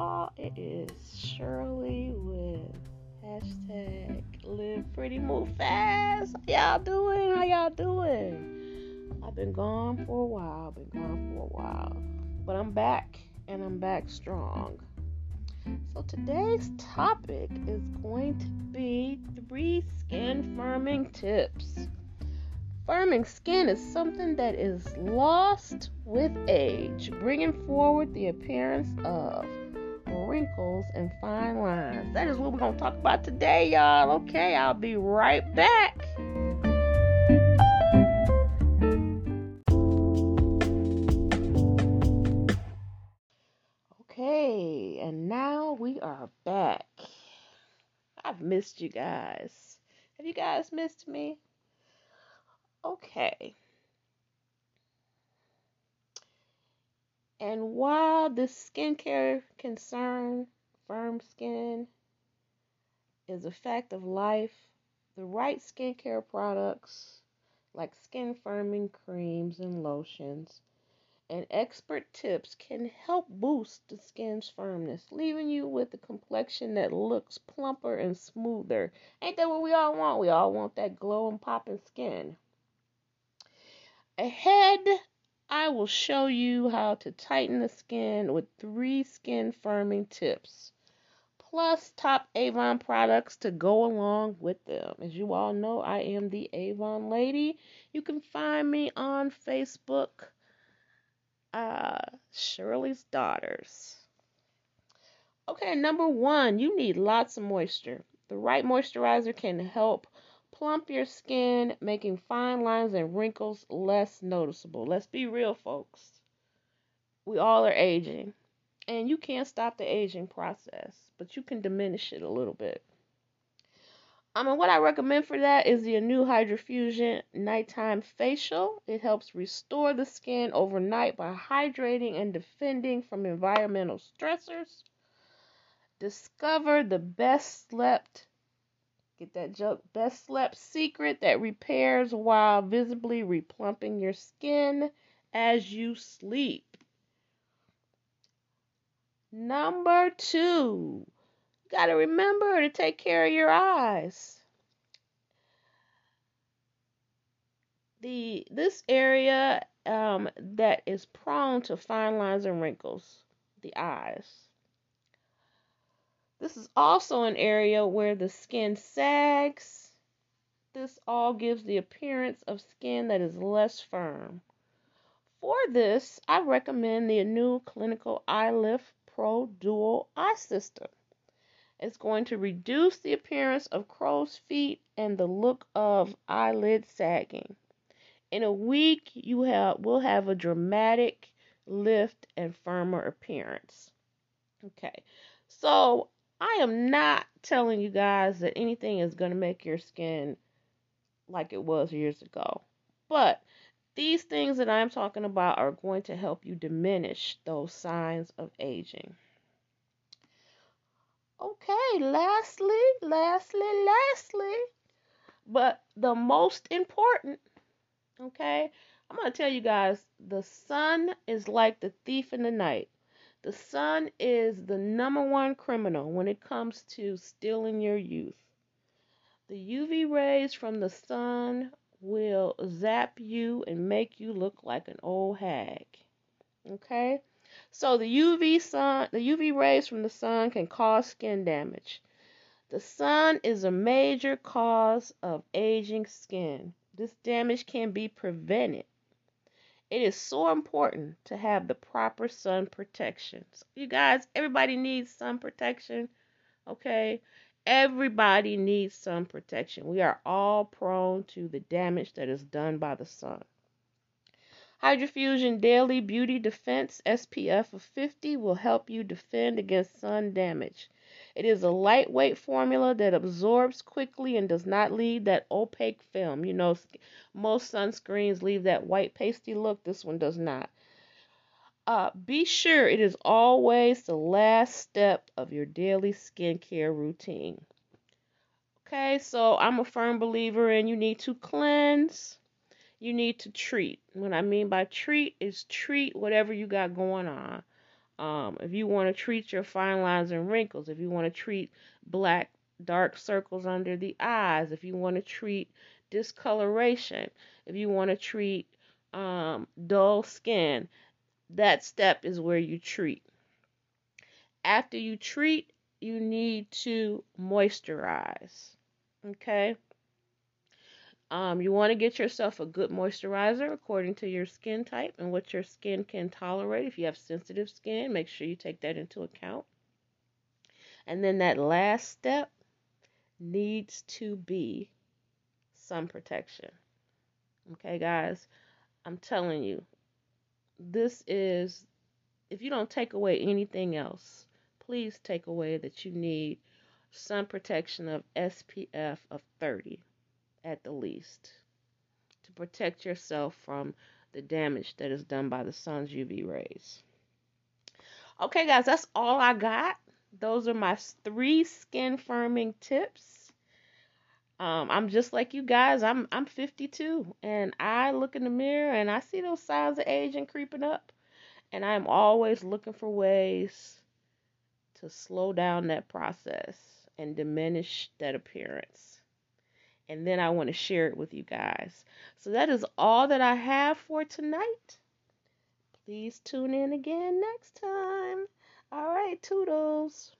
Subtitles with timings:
[0.00, 0.32] y'all?
[0.36, 2.74] It is Shirley with
[3.22, 6.34] hashtag live pretty move fast.
[6.48, 7.34] How y'all doing?
[7.34, 9.12] How y'all doing?
[9.22, 11.96] I've been gone for a while, been gone for a while.
[12.46, 13.18] But I'm back
[13.48, 14.78] and I'm back strong.
[15.92, 21.88] So today's topic is going to be three skin firming tips.
[22.88, 29.44] Firming skin is something that is lost with age, bringing forward the appearance of
[30.30, 32.14] wrinkles and fine lines.
[32.14, 34.12] That is what we're going to talk about today, y'all.
[34.12, 36.06] Okay, I'll be right back.
[44.02, 46.86] Okay, and now we are back.
[48.24, 49.78] I've missed you guys.
[50.16, 51.38] Have you guys missed me?
[52.84, 53.56] okay.
[57.40, 60.46] And while this skincare concern,
[60.86, 61.88] firm skin,
[63.26, 64.68] is a fact of life,
[65.16, 67.22] the right skincare products
[67.74, 70.60] like skin firming creams and lotions
[71.30, 76.92] and expert tips can help boost the skin's firmness, leaving you with a complexion that
[76.92, 78.92] looks plumper and smoother.
[79.22, 80.18] Ain't that what we all want?
[80.18, 82.36] We all want that glowing, popping skin.
[84.18, 84.80] Ahead,
[85.52, 90.70] I will show you how to tighten the skin with three skin firming tips,
[91.38, 94.94] plus top Avon products to go along with them.
[95.00, 97.58] As you all know, I am the Avon lady.
[97.92, 100.30] You can find me on Facebook,
[101.52, 101.98] uh,
[102.32, 103.96] Shirley's Daughters.
[105.48, 108.04] Okay, number one, you need lots of moisture.
[108.28, 110.06] The right moisturizer can help
[110.52, 114.86] plump your skin, making fine lines and wrinkles less noticeable.
[114.86, 116.20] Let's be real, folks.
[117.24, 118.34] We all are aging,
[118.88, 122.82] and you can't stop the aging process, but you can diminish it a little bit.
[124.34, 128.82] Um, I mean, what I recommend for that is the new Hydrofusion Nighttime Facial.
[128.86, 134.84] It helps restore the skin overnight by hydrating and defending from environmental stressors.
[135.98, 138.26] Discover the best slept
[139.20, 139.82] Get that joke.
[139.92, 144.90] Best slept secret that repairs while visibly replumping your skin
[145.34, 146.78] as you sleep.
[149.30, 154.42] Number two, you got to remember to take care of your eyes.
[158.00, 163.22] The this area um, that is prone to fine lines and wrinkles,
[163.60, 164.49] the eyes.
[166.40, 169.92] This is also an area where the skin sags.
[170.72, 174.40] This all gives the appearance of skin that is less firm.
[175.42, 180.88] For this, I recommend the new Clinical Eye Lift Pro Dual Eye System.
[181.78, 187.56] It's going to reduce the appearance of crow's feet and the look of eyelid sagging.
[188.30, 191.30] In a week, you have, will have a dramatic
[191.66, 193.90] lift and firmer appearance.
[194.64, 195.02] Okay,
[195.48, 196.08] so
[196.40, 200.36] I am not telling you guys that anything is going to make your skin
[201.28, 202.62] like it was years ago.
[203.08, 203.42] But
[203.94, 208.50] these things that I'm talking about are going to help you diminish those signs of
[208.58, 209.14] aging.
[211.42, 214.54] Okay, lastly, lastly, lastly,
[215.46, 217.40] but the most important,
[218.20, 218.70] okay,
[219.10, 222.88] I'm going to tell you guys the sun is like the thief in the night.
[223.42, 228.36] The sun is the number one criminal when it comes to stealing your youth.
[229.48, 234.98] The UV rays from the sun will zap you and make you look like an
[235.02, 235.86] old hag.
[236.68, 237.22] Okay?
[237.70, 242.02] So the UV sun, the UV rays from the sun can cause skin damage.
[242.68, 246.74] The sun is a major cause of aging skin.
[246.94, 248.84] This damage can be prevented
[249.90, 253.44] it is so important to have the proper sun protection.
[253.52, 256.08] So you guys, everybody needs sun protection.
[256.68, 257.20] Okay?
[257.66, 259.86] Everybody needs sun protection.
[259.86, 263.42] We are all prone to the damage that is done by the sun.
[264.82, 270.88] Hydrofusion Daily Beauty Defense SPF of 50 will help you defend against sun damage.
[271.34, 276.44] It is a lightweight formula that absorbs quickly and does not leave that opaque film.
[276.44, 276.76] You know,
[277.34, 279.84] most sunscreens leave that white pasty look.
[279.84, 280.70] This one does not.
[281.86, 287.64] Uh, be sure it is always the last step of your daily skincare routine.
[288.86, 292.38] Okay, so I'm a firm believer in you need to cleanse,
[292.98, 294.00] you need to treat.
[294.12, 297.62] What I mean by treat is treat whatever you got going on.
[298.20, 301.40] Um, if you want to treat your fine lines and wrinkles, if you want to
[301.40, 301.72] treat
[302.06, 302.50] black
[302.84, 305.70] dark circles under the eyes, if you want to treat
[306.10, 307.30] discoloration,
[307.66, 308.68] if you want to treat
[309.14, 310.88] um, dull skin,
[311.50, 313.22] that step is where you treat.
[314.64, 318.76] After you treat, you need to moisturize.
[319.26, 319.76] Okay?
[321.30, 325.30] Um, you want to get yourself a good moisturizer according to your skin type and
[325.30, 326.88] what your skin can tolerate.
[326.88, 329.64] If you have sensitive skin, make sure you take that into account.
[331.06, 332.50] And then that last step
[333.38, 334.90] needs to be
[335.74, 336.70] sun protection.
[337.72, 338.48] Okay, guys,
[339.04, 339.84] I'm telling you,
[340.80, 341.86] this is,
[342.50, 344.46] if you don't take away anything else,
[344.80, 346.58] please take away that you need
[347.12, 350.00] sun protection of SPF of 30
[350.64, 351.52] at the least
[352.44, 353.94] to protect yourself from
[354.32, 357.02] the damage that is done by the sun's UV rays.
[358.40, 359.96] Okay, guys, that's all I got.
[360.38, 363.52] Those are my three skin firming tips.
[364.58, 366.02] Um, I'm just like you guys.
[366.02, 370.06] I'm I'm 52, and I look in the mirror and I see those signs of
[370.06, 371.12] aging creeping up,
[371.72, 373.98] and I'm always looking for ways
[375.00, 376.76] to slow down that process
[377.18, 379.20] and diminish that appearance
[380.10, 382.04] and then I want to share it with you guys.
[382.38, 384.98] So that is all that I have for tonight.
[386.04, 388.46] Please tune in again next time.
[388.90, 390.32] All right, toodles.